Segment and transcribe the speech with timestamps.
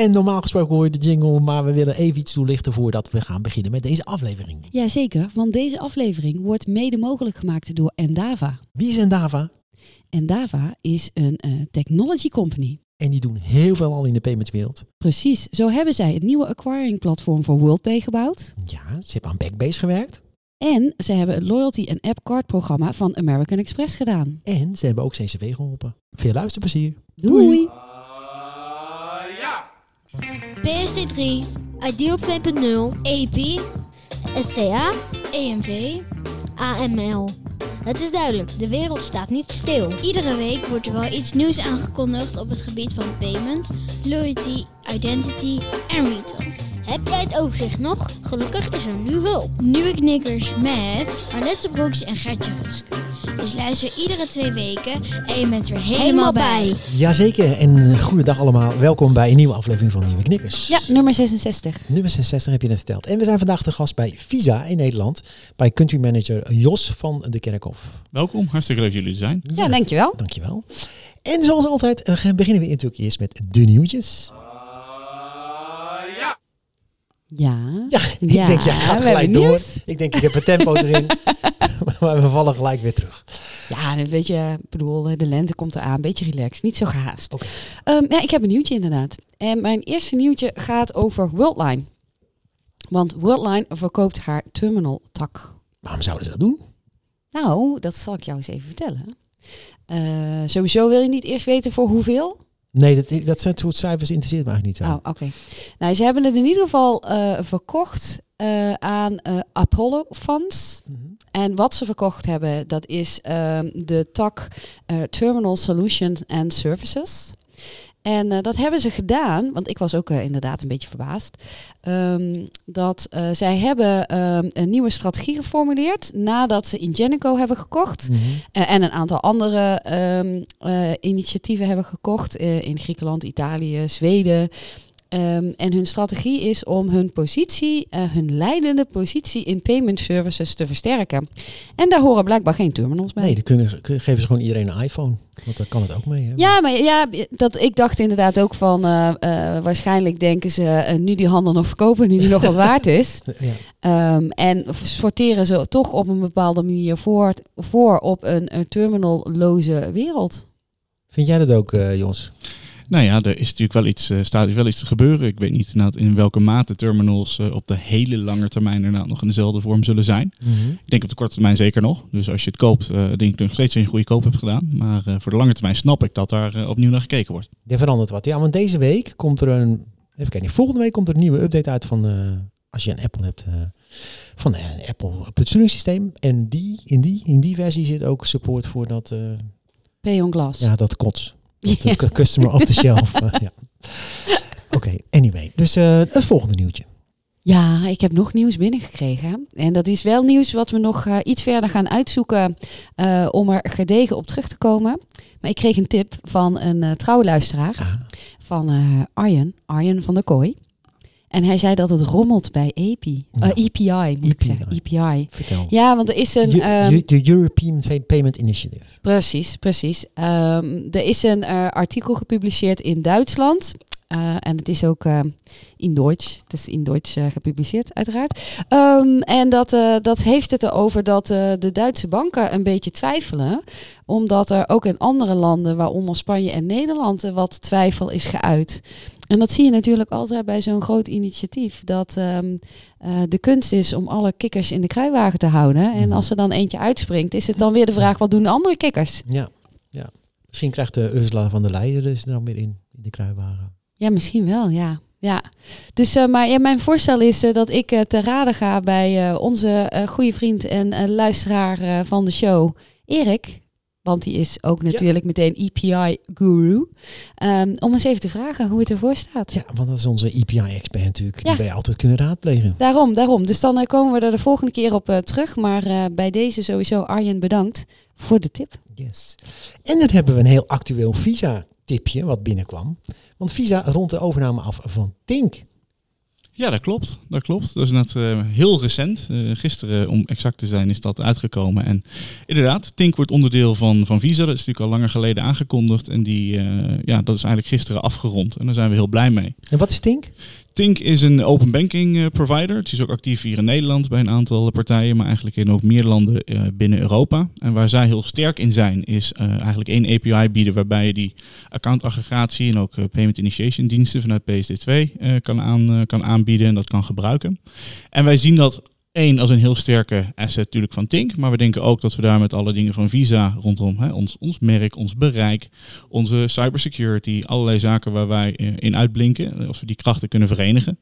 [0.00, 3.20] En normaal gesproken hoor je de jingle, maar we willen even iets toelichten voordat we
[3.20, 4.58] gaan beginnen met deze aflevering.
[4.70, 8.58] Jazeker, want deze aflevering wordt mede mogelijk gemaakt door Endava.
[8.72, 9.50] Wie is Endava?
[10.08, 12.80] Endava is een eh, technology company.
[12.96, 14.84] En die doen heel veel al in de paymentswereld.
[14.98, 18.54] Precies, zo hebben zij het nieuwe acquiring platform voor WorldPay gebouwd.
[18.64, 20.20] Ja, ze hebben aan Backbase gewerkt.
[20.58, 24.40] En ze hebben het loyalty en app card programma van American Express gedaan.
[24.42, 25.96] En ze hebben ook CCW geholpen.
[26.10, 26.94] Veel luisterplezier.
[27.14, 27.68] Doei!
[30.70, 31.44] PSD3,
[31.80, 33.60] Ideal 2.0, EP,
[34.40, 34.92] SCA,
[35.32, 36.00] EMV,
[36.54, 37.28] AML.
[37.84, 39.92] Het is duidelijk, de wereld staat niet stil.
[40.02, 43.68] Iedere week wordt er wel iets nieuws aangekondigd op het gebied van payment,
[44.04, 44.64] loyalty,
[44.94, 46.52] identity en retail.
[46.90, 48.10] Heb jij het overzicht nog?
[48.22, 49.60] Gelukkig is er nu hulp.
[49.60, 52.84] Nieuwe knikkers met Arlette Broeks en Gertje Rusk.
[53.36, 54.92] Dus luister iedere twee weken
[55.26, 56.74] en je bent er helemaal bij.
[56.96, 57.58] Jazeker.
[57.58, 58.78] En uh, goedendag allemaal.
[58.78, 60.68] Welkom bij een nieuwe aflevering van Nieuwe Knikkers.
[60.68, 61.76] Ja, nummer 66.
[61.86, 63.06] Nummer 66 heb je net verteld.
[63.06, 65.22] En we zijn vandaag te gast bij Visa in Nederland.
[65.56, 68.02] Bij country manager Jos van de Kerkhof.
[68.10, 69.42] Welkom, hartstikke leuk jullie te zijn.
[69.54, 70.12] Ja, dankjewel.
[70.16, 70.64] Dankjewel.
[71.22, 74.30] En zoals altijd uh, beginnen we natuurlijk eerst met de nieuwtjes.
[77.36, 77.86] Ja.
[77.88, 79.42] Ja, ik Ja, denk, jij gaat gelijk door.
[79.46, 79.64] nieuws.
[79.84, 81.06] Ik denk, ik heb een tempo erin.
[82.00, 83.24] maar we vallen gelijk weer terug.
[83.68, 85.94] Ja, een beetje, ik bedoel, de lente komt eraan.
[85.94, 87.32] Een beetje relaxed, niet zo gehaast.
[87.32, 87.46] Oké.
[87.84, 89.14] Ehm, ja, ik heb een nieuwtje inderdaad.
[89.36, 91.82] En mijn eerste nieuwtje gaat over Worldline.
[92.88, 95.54] Want Worldline verkoopt haar terminal tak.
[95.80, 96.60] Waarom zouden ze dat doen?
[97.30, 99.04] Nou, dat zal ik jou eens even vertellen.
[99.86, 99.98] Eh,
[100.46, 102.36] sowieso wil je niet eerst weten voor hoeveel?
[102.72, 104.94] Nee, dat, dat zijn soort cijfers interesseert me eigenlijk niet zo.
[104.94, 105.30] Oh, oké.
[105.78, 110.82] Nou, ze hebben het in ieder geval eh, verkocht eh, aan eh, Apollo Funds.
[110.86, 110.98] Mhm.
[111.30, 114.48] En wat ze verkocht hebben, dat is ehm, de tak
[115.10, 117.32] Terminal Solutions and Services.
[118.02, 121.36] En eh, dat hebben ze gedaan, want ik was ook eh, inderdaad een beetje verbaasd.
[121.80, 128.08] ehm, dat eh, zij hebben ehm, een nieuwe strategie geformuleerd nadat ze Ingenico hebben gekocht.
[128.08, 128.20] Mhm.
[128.52, 134.48] En een aantal andere ehm, eh, initiatieven hebben gekocht in Griekenland, Italië, Zweden.
[135.10, 140.54] Ehm, en hun strategie is om hun positie, eh, hun leidende positie in payment services
[140.54, 141.28] te versterken.
[141.76, 143.24] En daar horen blijkbaar geen terminals bij.
[143.24, 145.14] Nee, dan kunnen, kun- geven ze gewoon iedereen een iPhone.
[145.44, 146.26] Want daar kan het ook mee.
[146.26, 146.32] Hè?
[146.36, 151.14] Ja, maar ja, dat, ik dacht inderdaad ook van, eh, eh, waarschijnlijk denken ze nu
[151.14, 153.18] die handel nog verkopen, nu die nog wat waard is.
[153.38, 153.52] Ja.
[153.80, 159.90] Ehm, en sorteren ze toch op een bepaalde manier voor, voor op een, een terminalloze
[159.92, 160.46] wereld.
[161.08, 162.32] Vind jij dat ook, Jos?
[162.90, 165.26] Nou ja, er is natuurlijk wel iets, eh, staat wel iets te gebeuren.
[165.26, 169.06] Ik weet niet inderdaad in welke mate terminals eh, op de hele lange termijn inderdaad
[169.08, 170.32] nog in dezelfde vorm zullen zijn.
[170.84, 172.04] Ik denk op de korte termijn zeker nog.
[172.10, 174.68] Dus als je het koopt, eh, denk ik nog steeds een goede koop hebt gedaan.
[174.72, 177.48] Maar eh, voor de lange termijn snap ik dat daar opnieuw naar gekeken wordt.
[177.66, 178.24] Er verandert wat.
[178.24, 179.84] Ja, want deze week komt er een...
[180.16, 180.50] Even kijken.
[180.50, 182.06] Volgende week komt er een nieuwe update uit van...
[182.06, 182.12] eh,
[182.70, 183.44] als je een Apple hebt...
[183.46, 183.54] eh,
[184.34, 186.12] van een Apple besturingssysteem.
[186.18, 189.14] En die, in, die, in die versie zit ook support voor dat...
[190.02, 190.60] eh, glass.
[190.60, 191.34] ja, dat kots.
[191.60, 191.74] Ja.
[191.96, 193.14] eh, customer off the shelf.
[193.14, 193.50] eh, ja.
[194.70, 195.52] Oké, anyway.
[195.54, 196.84] Dus eh, het volgende nieuwtje.
[197.42, 199.46] Ja, ik heb nog nieuws binnengekregen.
[199.52, 202.56] En dat is wel nieuws wat we nog iets verder gaan uitzoeken
[203.30, 205.00] om er gedegen op terug te komen.
[205.40, 207.94] Maar ik kreeg een tip van een eh, trouwe luisteraar, Ah,
[208.38, 208.70] van
[209.14, 210.54] Arjen, Arjen van der Kooi.
[211.30, 213.24] En hij zei dat het rommelt bij API.
[213.40, 213.48] Eh.
[213.54, 214.44] EPI, moet ik EPI.
[214.44, 214.66] zeggen.
[214.70, 215.26] EPI.
[215.30, 215.66] vertel.
[215.68, 216.60] Ja, want er is een...
[216.60, 218.84] Ehm, de European Pay- Payment Initiative.
[219.00, 220.04] Precies, precies.
[220.14, 223.72] Ehm, er is een eh, artikel gepubliceerd in Duitsland.
[224.10, 225.20] Eh, en het is ook eh,
[225.76, 226.40] in Duits.
[226.42, 228.64] Het is in Duits eh, gepubliceerd, uiteraard.
[228.68, 229.70] Ehm, en dat,
[230.02, 233.62] dat heeft het erover dat de Duitse banken een beetje twijfelen.
[234.06, 238.82] Omdat er ook in andere landen, waaronder Spanje en Nederland, wat twijfel is geuit.
[239.26, 241.84] En dat zie je natuurlijk altijd bij zo'n groot initiatief.
[241.84, 242.56] Dat ehm,
[242.98, 245.92] eh, de kunst is om alle kikkers in de kruiwagen te houden.
[245.94, 246.12] En Mhm.
[246.12, 248.76] als er dan eentje uitspringt, is het dan weer de vraag: wat doen de andere
[248.76, 249.22] kikkers?
[249.26, 249.48] Ja,
[249.88, 250.10] ja.
[250.48, 253.78] Misschien krijgt de Ursula van der Leyen dus er dan weer in, in de kruiwagen.
[254.00, 255.00] Ja, misschien wel, ja.
[255.18, 255.42] ja.
[255.94, 259.34] Dus, eh, maar ja, mijn voorstel is eh, dat ik eh, te raden ga bij
[259.36, 263.60] onze goede vriend en luisteraar van de show, Erik.
[264.02, 266.88] Want die is ook natuurlijk meteen EPI-guru.
[267.34, 269.52] Ehm, om eens even te vragen hoe het ervoor staat.
[269.52, 271.42] Ja, want dat is onze EPI-expert natuurlijk.
[271.42, 271.54] Ja.
[271.54, 272.74] Die wij altijd kunnen raadplegen.
[272.78, 273.46] Daarom, daarom.
[273.46, 275.56] Dus dan komen we er de volgende keer op terug.
[275.56, 278.74] Maar bij deze sowieso Arjen bedankt voor de tip.
[278.94, 279.34] Yes.
[279.82, 281.12] En dan hebben we een heel actueel
[281.90, 282.98] Visa-tipje wat binnenkwam.
[283.36, 285.64] Want Visa rondt de overname af van Tink.
[286.52, 287.20] Ja, dat klopt.
[287.28, 287.74] Dat klopt.
[287.74, 289.28] Dat is net uh, heel recent.
[289.30, 291.84] Uh, gisteren, om exact te zijn, is dat uitgekomen.
[291.84, 292.02] En
[292.46, 294.44] inderdaad, Tink wordt onderdeel van, van Visa.
[294.44, 296.08] Dat is natuurlijk al langer geleden aangekondigd.
[296.08, 298.56] En die, uh, ja, dat is eigenlijk gisteren afgerond.
[298.56, 299.54] En daar zijn we heel blij mee.
[299.68, 300.30] En wat is Tink?
[300.80, 302.76] Tink is een open banking uh, provider.
[302.76, 305.82] Het is ook actief hier in Nederland bij een aantal partijen, maar eigenlijk in ook
[305.82, 307.48] meer landen uh, binnen Europa.
[307.58, 311.12] En waar zij heel sterk in zijn, is uh, eigenlijk één API bieden waarbij je
[311.12, 311.34] die
[311.68, 317.04] accountaggregatie en ook payment initiation diensten vanuit PSD2 kan, aan, kan aanbieden en dat kan
[317.04, 317.58] gebruiken.
[318.10, 318.82] En wij zien dat
[319.12, 321.36] Eén, als een heel sterke asset natuurlijk van Tink.
[321.36, 324.36] Maar we denken ook dat we daar met alle dingen van Visa rondom hè, ons,
[324.38, 325.68] ons merk, ons bereik,
[326.08, 330.98] onze cybersecurity, allerlei zaken waar wij eh, in uitblinken, als we die krachten kunnen verenigen,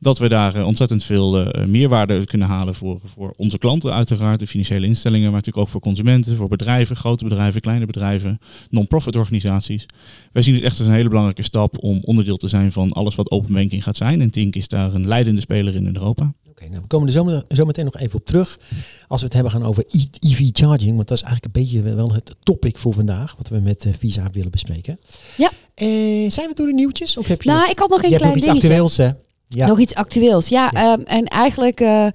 [0.00, 4.38] dat we daar eh, ontzettend veel uh, meerwaarde kunnen halen voor, voor onze klanten uiteraard,
[4.38, 8.38] de financiële instellingen, maar natuurlijk ook voor consumenten, voor bedrijven, grote bedrijven, kleine bedrijven,
[8.70, 9.86] non-profit organisaties.
[10.32, 13.14] Wij zien het echt als een hele belangrijke stap om onderdeel te zijn van alles
[13.14, 14.20] wat open banking gaat zijn.
[14.20, 16.32] En Tink is daar een leidende speler in in Europa.
[16.50, 18.58] Oké, nou we komen er zo, zo, meteen nog even op terug.
[19.08, 19.84] Als we het hebben gaan over
[20.18, 20.96] EV charging.
[20.96, 23.34] Want dat is eigenlijk een beetje wel het topic voor vandaag.
[23.36, 25.00] Wat we met uh, Visa willen bespreken.
[25.36, 25.50] Ja.
[25.76, 27.16] Uh, zijn we door de nieuwtjes?
[27.16, 28.84] Of heb je nou, nog, ik had nog een je klein hebt nog iets dingetje.
[28.84, 29.29] actueels, hè?
[29.54, 29.66] Ja.
[29.66, 30.70] Nog iets actueels, ja.
[30.72, 30.92] Ja.
[30.92, 32.06] Um, en eigenlijk uh,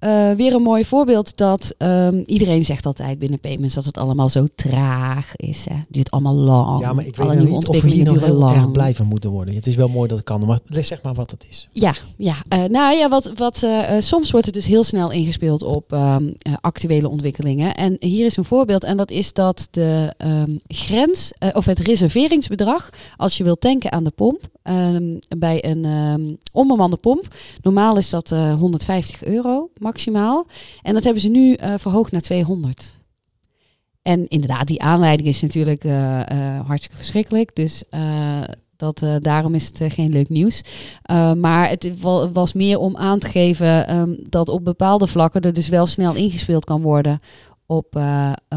[0.00, 4.28] uh, weer een mooi voorbeeld dat um, iedereen zegt altijd binnen payments dat het allemaal
[4.28, 5.64] zo traag is.
[5.64, 5.76] Hè.
[5.88, 6.80] Duurt allemaal lang.
[6.80, 8.56] Ja, maar ik weet nou niet of we hier nog heel lang.
[8.56, 9.54] erg blij van moeten worden.
[9.54, 11.68] Het is wel mooi dat het kan, maar zeg maar wat het is.
[11.72, 12.34] Ja, ja.
[12.54, 16.34] Uh, nou ja, wat, wat, uh, soms wordt het dus heel snel ingespeeld op um,
[16.60, 17.74] actuele ontwikkelingen.
[17.74, 22.90] En hier is een voorbeeld en dat is dat de um, grens of het reserveringsbedrag
[23.16, 24.40] als je wilt tanken aan de pomp
[25.38, 27.34] bij een onbemande pomp.
[27.62, 29.92] Normaal is dat uh, 150 euro maximaal.
[30.82, 33.02] En dat hebben ze nu uh, verhoogd naar 200.
[34.02, 36.20] En inderdaad, die aanleiding is natuurlijk uh,
[36.66, 37.54] hartstikke verschrikkelijk.
[37.54, 37.82] Dus
[38.76, 40.62] dat, daarom is het geen leuk nieuws.
[41.36, 41.90] maar het
[42.32, 46.14] was meer om aan te geven um, dat op bepaalde vlakken er dus wel snel
[46.14, 47.20] ingespeeld kan worden
[47.66, 48.00] op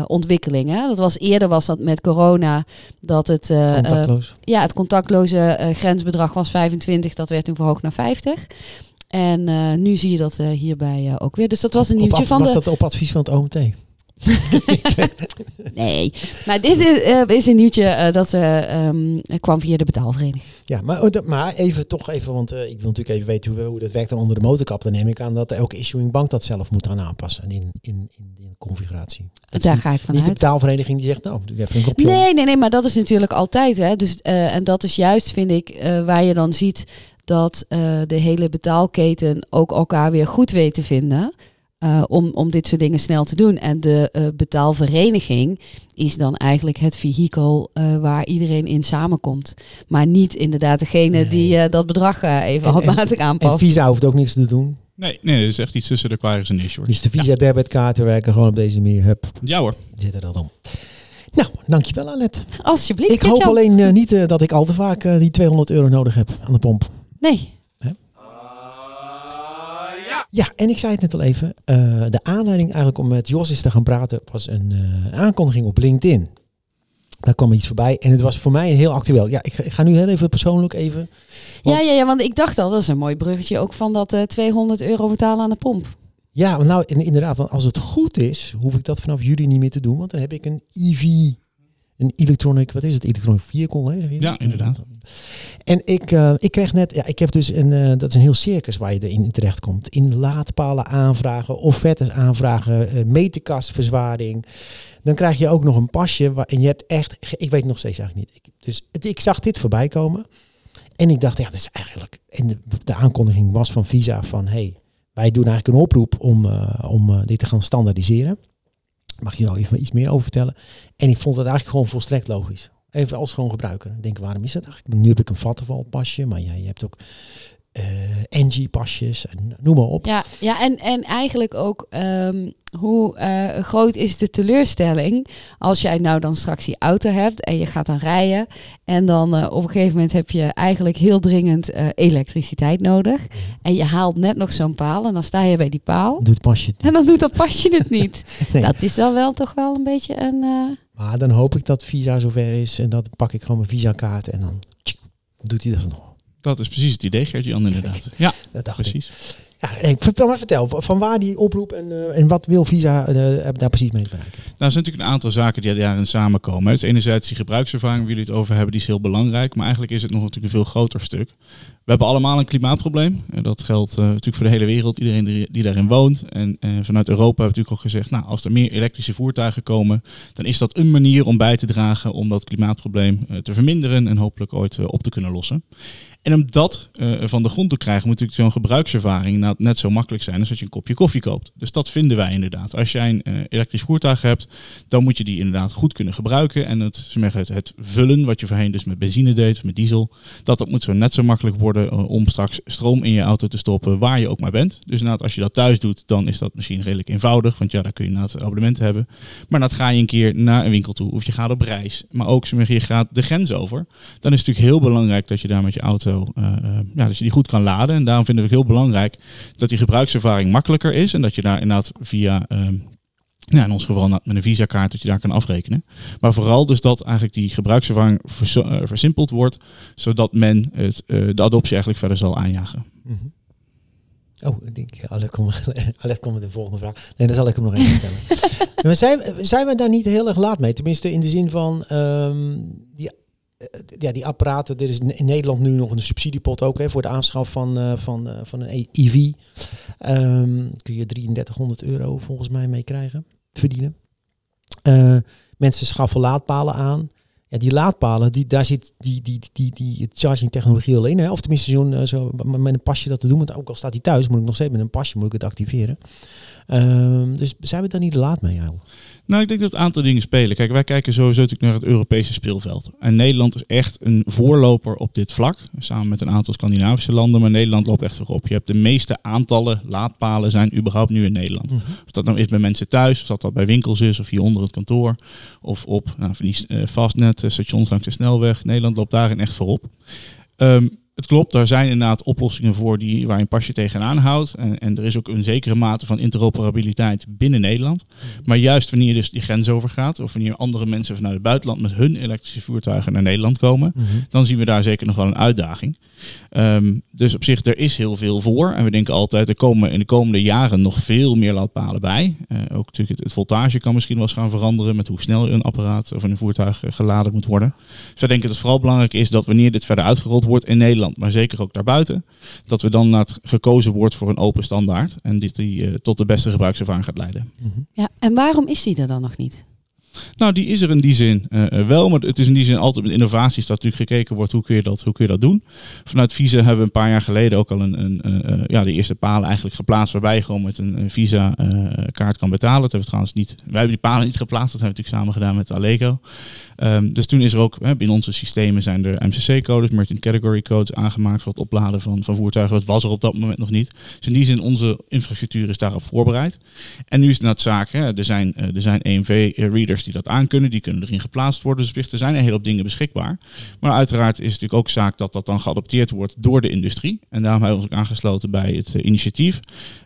[0.08, 0.88] ontwikkelingen.
[0.88, 2.66] Dat was eerder was dat met corona
[3.02, 4.34] dat het contactloos.
[4.42, 8.48] ja het contactloze grensbedrag was 25, dat werd toen verhoogd naar 50.
[9.08, 9.44] En
[9.82, 11.48] nu zie je dat hierbij ook weer.
[11.48, 12.54] Dus dat was een nieuwtje van was de.
[12.54, 13.56] dat op advies van het OMT?
[15.74, 16.14] nee,
[16.46, 20.44] maar dit is, is een nieuwtje dat um, kwam via de betaalvereniging.
[20.66, 23.80] Ja, maar, oh, maar even toch even, want ik wil natuurlijk even weten hoe, hoe
[23.80, 24.82] dat werkt dan onder de motorkap.
[24.82, 28.10] Dan neem ik aan dat elke issuing bank dat zelf moet gaan aanpassen in, in,
[28.18, 29.30] in, in configuratie.
[29.50, 30.26] Dat Daar ga ik vanuit.
[30.26, 32.86] Niet de betaalvereniging die zegt, nou, doe even een kopje Nee, nee, nee, maar dat
[32.86, 33.78] is natuurlijk altijd.
[33.78, 33.96] Hè.
[33.96, 36.86] Dus, en dat is juist, vind ik, waar je dan ziet
[37.28, 41.34] dat uh, de hele betaalketen ook elkaar weer goed weet te vinden.
[41.80, 43.58] Uh, om, om dit soort dingen snel te doen.
[43.58, 45.60] En de uh, betaalvereniging
[45.94, 49.54] is dan eigenlijk het vehikel uh, waar iedereen in samenkomt.
[49.88, 51.28] Maar niet inderdaad degene nee.
[51.28, 53.62] die dat bedrag even handmatig aanpast.
[53.62, 54.78] En Visa hoeft ook niks te doen.
[54.96, 56.88] Nee, nee, dat is echt iets tussen de acquirers en issuers.
[56.88, 57.36] Dus de Visa ja.
[57.36, 59.04] debitkaarten werken gewoon op deze manier.
[59.04, 59.32] Hup.
[59.44, 59.76] Ja hoor.
[59.96, 60.52] Zit er dat om.
[61.34, 62.40] Nou, dankjewel Annette.
[62.62, 63.12] Alsjeblieft.
[63.12, 65.88] Ik hoop alleen uh, niet uh, dat ik al te vaak uh, die 200 euro
[65.88, 66.90] nodig heb aan de pomp.
[67.20, 67.54] Nee.
[67.78, 67.90] Hè?
[70.30, 71.48] Ja, en ik zei het net al even.
[71.66, 75.66] Uh, de aanleiding eigenlijk om met Jos eens te gaan praten was een uh, aankondiging
[75.66, 76.28] op LinkedIn.
[77.20, 79.28] Daar kwam iets voorbij en het was voor mij heel actueel.
[79.28, 81.10] Ja, ik, ik ga nu heel even persoonlijk even.
[81.64, 81.78] Want...
[81.78, 84.14] Ja, ja, ja, want ik dacht al, dat is een mooi bruggetje ook van dat
[84.14, 85.86] uh, 200 euro betalen aan de pomp.
[86.32, 89.70] Ja, nou inderdaad, want als het goed is, hoef ik dat vanaf juli niet meer
[89.70, 91.34] te doen, want dan heb ik een EV,
[91.98, 93.92] een electronic, wat is het, electronic vehicle?
[93.92, 94.08] Hè?
[94.20, 94.80] Ja, inderdaad.
[95.64, 98.22] En ik, uh, ik kreeg net, ja, ik heb dus een, uh, dat is een
[98.22, 99.90] heel circus waar je erin terecht komt.
[99.90, 104.46] In laadpalen aanvragen, offertes aanvragen, uh, meterkastverzwaring.
[105.04, 107.80] Dan krijg je ook nog een pasje waar, en je hebt echt, ik weet nog
[107.80, 108.40] steeds eigenlijk niet.
[108.44, 110.26] Ik, dus het, ik zag dit voorbij komen
[110.96, 114.48] en ik dacht, ja, dat is eigenlijk, en de, de aankondiging was van Visa van,
[114.48, 114.76] hey,
[115.14, 116.46] wij doen eigenlijk een oproep om,
[116.82, 118.38] om dit te gaan standaardiseren.
[119.20, 120.56] Mag je daar even iets meer over vertellen?
[120.96, 122.72] En ik vond het eigenlijk gewoon volstrekt logisch.
[122.92, 123.92] Even als gewoon gebruiker.
[123.92, 124.96] Ik denk, waarom is dat eigenlijk?
[124.96, 126.98] Nu heb ik een Vattenfall pasje, maar ja, je hebt ook
[127.80, 130.06] uh, NG pasjes, en noem maar op.
[130.06, 135.98] Ja, ja en, en eigenlijk ook um, hoe uh, groot is de teleurstelling als jij
[135.98, 138.48] nou dan straks die auto hebt en je gaat dan rijden
[138.86, 143.28] en dan uh, op een gegeven moment heb je eigenlijk heel dringend elektriciteit nodig Mhm.
[143.62, 146.42] en je haalt net nog zo'n paal en dan sta je bij die paal Doet
[146.42, 148.24] pasje het en dan doet dat pasje het niet.
[148.54, 148.62] Nee.
[148.62, 150.40] Dat is dan wel toch wel een beetje een...
[150.94, 154.28] Maar dan hoop ik dat Visa zover is en dat pak ik gewoon mijn Visa-kaart
[154.28, 154.98] en dan tsk,
[155.42, 156.02] doet hij dat nog.
[156.42, 158.10] Dat is precies het idee, Gert-Jan, inderdaad.
[158.16, 159.08] Ja, Dat dacht precies.
[159.08, 159.36] ik.
[159.60, 163.08] Ja, eh, vertel maar vertel, van waar die oproep en, eh, en wat wil Visa
[163.08, 163.14] eh,
[163.54, 164.42] daar precies mee bereiken?
[164.44, 166.78] Nou, er zijn natuurlijk een aantal zaken die daarin samenkomen.
[166.82, 169.56] Enerzijds die gebruikservaring waar jullie het over hebben, die is heel belangrijk.
[169.56, 171.30] Maar eigenlijk is het nog natuurlijk een veel groter stuk.
[171.84, 173.24] We hebben allemaal een klimaatprobleem.
[173.42, 176.24] Dat geldt uh, natuurlijk voor de hele wereld, iedereen die, daarin woont.
[176.30, 180.04] En vanuit Europa hebben we natuurlijk ook gezegd, nou, als er meer elektrische voertuigen komen,
[180.34, 184.18] dan is dat een manier om bij te dragen om dat klimaatprobleem te verminderen en
[184.18, 185.64] hopelijk ooit op te kunnen lossen.
[186.22, 189.90] En om dat van de grond te krijgen, moet natuurlijk zo'n gebruikservaring nou, net zo
[189.90, 191.52] makkelijk zijn als dat je een kopje koffie koopt.
[191.56, 192.76] Dus dat vinden wij inderdaad.
[192.76, 194.48] Als jij een uh, elektrisch voertuig hebt,
[194.88, 196.66] dan moet je die inderdaad goed kunnen gebruiken.
[196.66, 200.12] En het, het, het vullen, wat je voorheen dus met benzine deed met diesel,
[200.44, 203.48] dat, dat moet zo net zo makkelijk worden uh, om straks stroom in je auto
[203.48, 204.80] te stoppen waar je ook maar bent.
[204.86, 207.82] Dus inderdaad, als je dat thuis doet, dan is dat misschien redelijk eenvoudig, want ja,
[207.82, 209.08] daar kun je inderdaad abonnement hebben.
[209.50, 212.04] Maar dan ga je een keer naar een winkel toe of je gaat op reis,
[212.12, 213.86] maar ook je gaat de grens over.
[214.20, 216.44] Dan is het natuurlijk heel belangrijk dat je daar met je auto uh,
[216.96, 217.96] ja, dat je die goed kan laden.
[217.96, 219.18] En daarom vinden we het heel belangrijk
[219.56, 221.14] dat die gebruikservaring makkelijker is.
[221.14, 222.46] En dat je daar inderdaad via,
[223.40, 225.86] ja, in ons geval met een visa-kaart, dat je daar kan afrekenen.
[226.20, 229.58] Maar vooral dus dat eigenlijk die gebruikservaring vers uh, versimpeld wordt,
[229.96, 232.86] zodat men het, de adoptie eigenlijk verder zal aanjagen.
[233.04, 233.36] Mm -hmm.
[234.46, 235.64] Oh, ik denk, Alec komt
[236.22, 237.12] kom met de volgende vraag.
[237.18, 238.18] Nee, dan zal ik hem nog even stellen.
[238.84, 240.74] maar zijn, zijn we daar niet heel erg laat mee?
[240.74, 243.12] Tenminste, in de zin van um, die
[243.98, 247.08] ja, die apparaten, er is in Nederland nu nog een subsidiepot ook hè, voor de
[247.08, 249.16] aanschaf van, uh, van, uh, van een EV.
[249.16, 253.96] Um, kun je 3300 euro volgens mij mee krijgen, verdienen.
[255.58, 257.10] Mensen schaffen laadpalen aan.
[257.50, 261.18] Ja, die laadpalen, die, daar zit die, die, die, die charging technologie al in.
[261.18, 261.32] Hè?
[261.32, 263.38] Of tenminste zo'n, zo, met een pasje dat te doen.
[263.38, 265.32] Want ook al staat hij thuis, moet ik nog steeds met een pasje moet ik
[265.32, 265.98] het activeren.
[266.68, 268.84] Um, dus zijn we daar niet laat mee eigenlijk?
[269.26, 270.56] Nou, ik denk dat een aantal dingen spelen.
[270.56, 272.90] Kijk, wij kijken sowieso natuurlijk naar het Europese speelveld.
[273.00, 275.58] En Nederland is echt een voorloper op dit vlak.
[275.78, 277.42] Samen met een aantal Scandinavische landen.
[277.42, 278.48] Maar Nederland loopt echt voorop.
[278.48, 281.72] Je hebt de meeste aantallen laadpalen zijn überhaupt nu in Nederland.
[281.72, 281.96] Mm -hmm.
[282.06, 284.42] Of dat nou is bij mensen thuis, of dat dat bij winkels is, of hier
[284.42, 285.16] onder het kantoor.
[285.62, 288.64] Of op nou, van die uh, fastnet stations langs de snelweg.
[288.64, 289.86] Nederland loopt daarin echt voorop.
[290.58, 294.54] Um, het klopt, daar zijn inderdaad oplossingen voor die, waar je een pasje tegenaan houdt.
[294.54, 298.04] En, en er is ook een zekere mate van interoperabiliteit binnen Nederland.
[298.44, 301.82] Maar juist wanneer je dus die grens overgaat, of wanneer andere mensen vanuit het buitenland
[301.82, 304.06] met hun elektrische voertuigen naar Nederland komen, Mhm.
[304.30, 305.98] dan zien we daar zeker nog wel een uitdaging.
[306.52, 308.72] Um, dus op zich, er is heel veel voor.
[308.72, 312.36] En we denken altijd, er komen in de komende jaren nog veel meer laadpalen bij.
[312.48, 315.50] Uh, ook natuurlijk het, het, voltage kan misschien wel eens gaan veranderen met hoe snel
[315.50, 317.74] een apparaat of een voertuig uh, geladen moet worden.
[318.12, 320.78] Dus wij denken dat het vooral belangrijk is dat wanneer dit verder uitgerold wordt in
[320.78, 322.26] Nederland, maar zeker ook daarbuiten,
[322.66, 325.16] dat we dan naar het gekozen wordt voor een open standaard.
[325.22, 327.52] En dit die uh, tot de beste gebruikservaring gaat leiden.
[327.62, 327.80] Mhm.
[327.94, 329.66] Ja, en waarom is die er dan nog niet?
[330.36, 332.78] Nou, die is er in die zin uh, wel, maar het is in die zin
[332.78, 335.42] altijd met innovaties dat natuurlijk gekeken wordt hoe kun je dat, hoe kun je dat
[335.42, 335.64] doen.
[336.04, 338.92] Vanuit Visa hebben we een paar jaar geleden ook al een, een uh, ja, de
[338.92, 341.56] eerste palen eigenlijk geplaatst waarbij je gewoon met een, Visa
[342.12, 342.82] kaart kan betalen.
[342.82, 345.16] Dat hebben we trouwens niet, wij hebben die palen niet geplaatst, dat hebben we natuurlijk
[345.16, 346.20] samen gedaan met Allego.
[346.84, 350.94] Um, dus toen is er ook, binnen onze systemen zijn er MCC-codes, Merchant Category Codes
[350.94, 352.76] aangemaakt voor het opladen van, van voertuigen.
[352.76, 353.92] Dat was er op dat moment nog niet.
[354.18, 356.58] Dus in die zin, onze infrastructuur is daarop voorbereid.
[357.08, 360.70] En nu is het naar het zaak, er zijn, er zijn EMV-readers die dat aankunnen,
[360.70, 361.94] die kunnen erin geplaatst worden.
[361.94, 363.40] Dus er zijn een hele hoop dingen beschikbaar.
[363.80, 367.20] Maar uiteraard is het natuurlijk ook zaak dat dat dan geadopteerd wordt door de industrie.
[367.30, 369.60] En daarom hebben we ons ook aangesloten bij het uh, initiatief.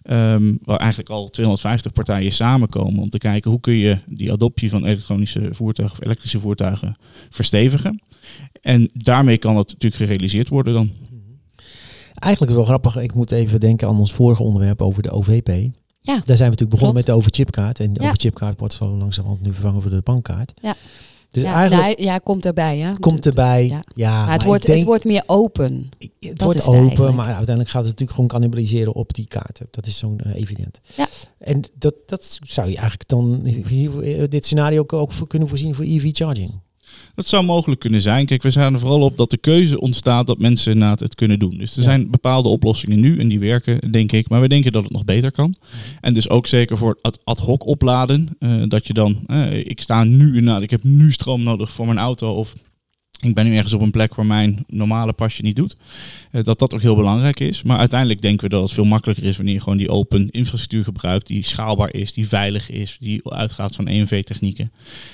[0.04, 4.70] Um, waar eigenlijk al 250 partijen samenkomen om te kijken hoe kun je die adoptie
[4.70, 6.96] van elektronische voertuigen of elektrische voertuigen
[7.30, 8.02] verstevigen.
[8.62, 10.92] En daarmee kan het natuurlijk gerealiseerd worden dan.
[12.14, 15.68] Eigenlijk wel grappig, ik moet even denken aan ons vorige onderwerp over de OVP.
[16.04, 16.94] Ja, Daar zijn we natuurlijk begonnen klopt.
[16.94, 17.80] met de overchipkaart.
[17.80, 18.06] En de Ja.
[18.06, 20.54] overchipkaart wordt zo langzamerhand nu vervangen voor de bankkaart.
[20.62, 20.76] Ja.
[21.32, 22.78] Dus ja, eigenlijk nou, ja, komt erbij.
[22.78, 22.94] Hè?
[23.00, 23.68] komt erbij.
[23.68, 23.80] Ja.
[23.96, 25.90] Ja, Maar het, wordt, denk- het wordt meer open.
[26.00, 27.16] het dat wordt open, eigenlijk.
[27.16, 29.68] maar uiteindelijk gaat het natuurlijk gewoon cannibaliseren op die kaarten.
[29.72, 30.80] Dat is zo'n eh, evident.
[30.96, 31.08] Ja.
[31.38, 35.48] En dat, dat zou je eigenlijk dan hier, eh, dit scenario ook, ook voor kunnen
[35.48, 36.52] voorzien voor EV charging.
[37.22, 38.26] Dat zou mogelijk kunnen zijn.
[38.26, 41.40] Kijk, we zijn er vooral op dat de keuze ontstaat dat mensen inderdaad het kunnen
[41.40, 41.58] doen.
[41.58, 41.84] Dus er Ja.
[41.84, 44.30] zijn bepaalde oplossingen nu en die werken, denk ik.
[44.30, 45.56] Maar we denken dat het nog beter kan.
[46.02, 48.28] En dus ook zeker voor het ad hoc opladen.
[48.40, 51.86] eh, dat je dan, eh, ik sta nu inderdaad, ik heb nu stroom nodig voor
[51.86, 52.34] mijn auto.
[52.34, 52.54] Of
[53.20, 55.76] ik ben nu ergens op een plek waar mijn normale pasje niet doet.
[56.32, 57.64] Eh, dat dat ook heel belangrijk is.
[57.64, 60.84] Maar uiteindelijk denken we dat het veel makkelijker is wanneer je gewoon die open infrastructuur
[60.84, 61.28] gebruikt.
[61.28, 64.72] Die schaalbaar is, die veilig is, die uitgaat van EMV-technieken.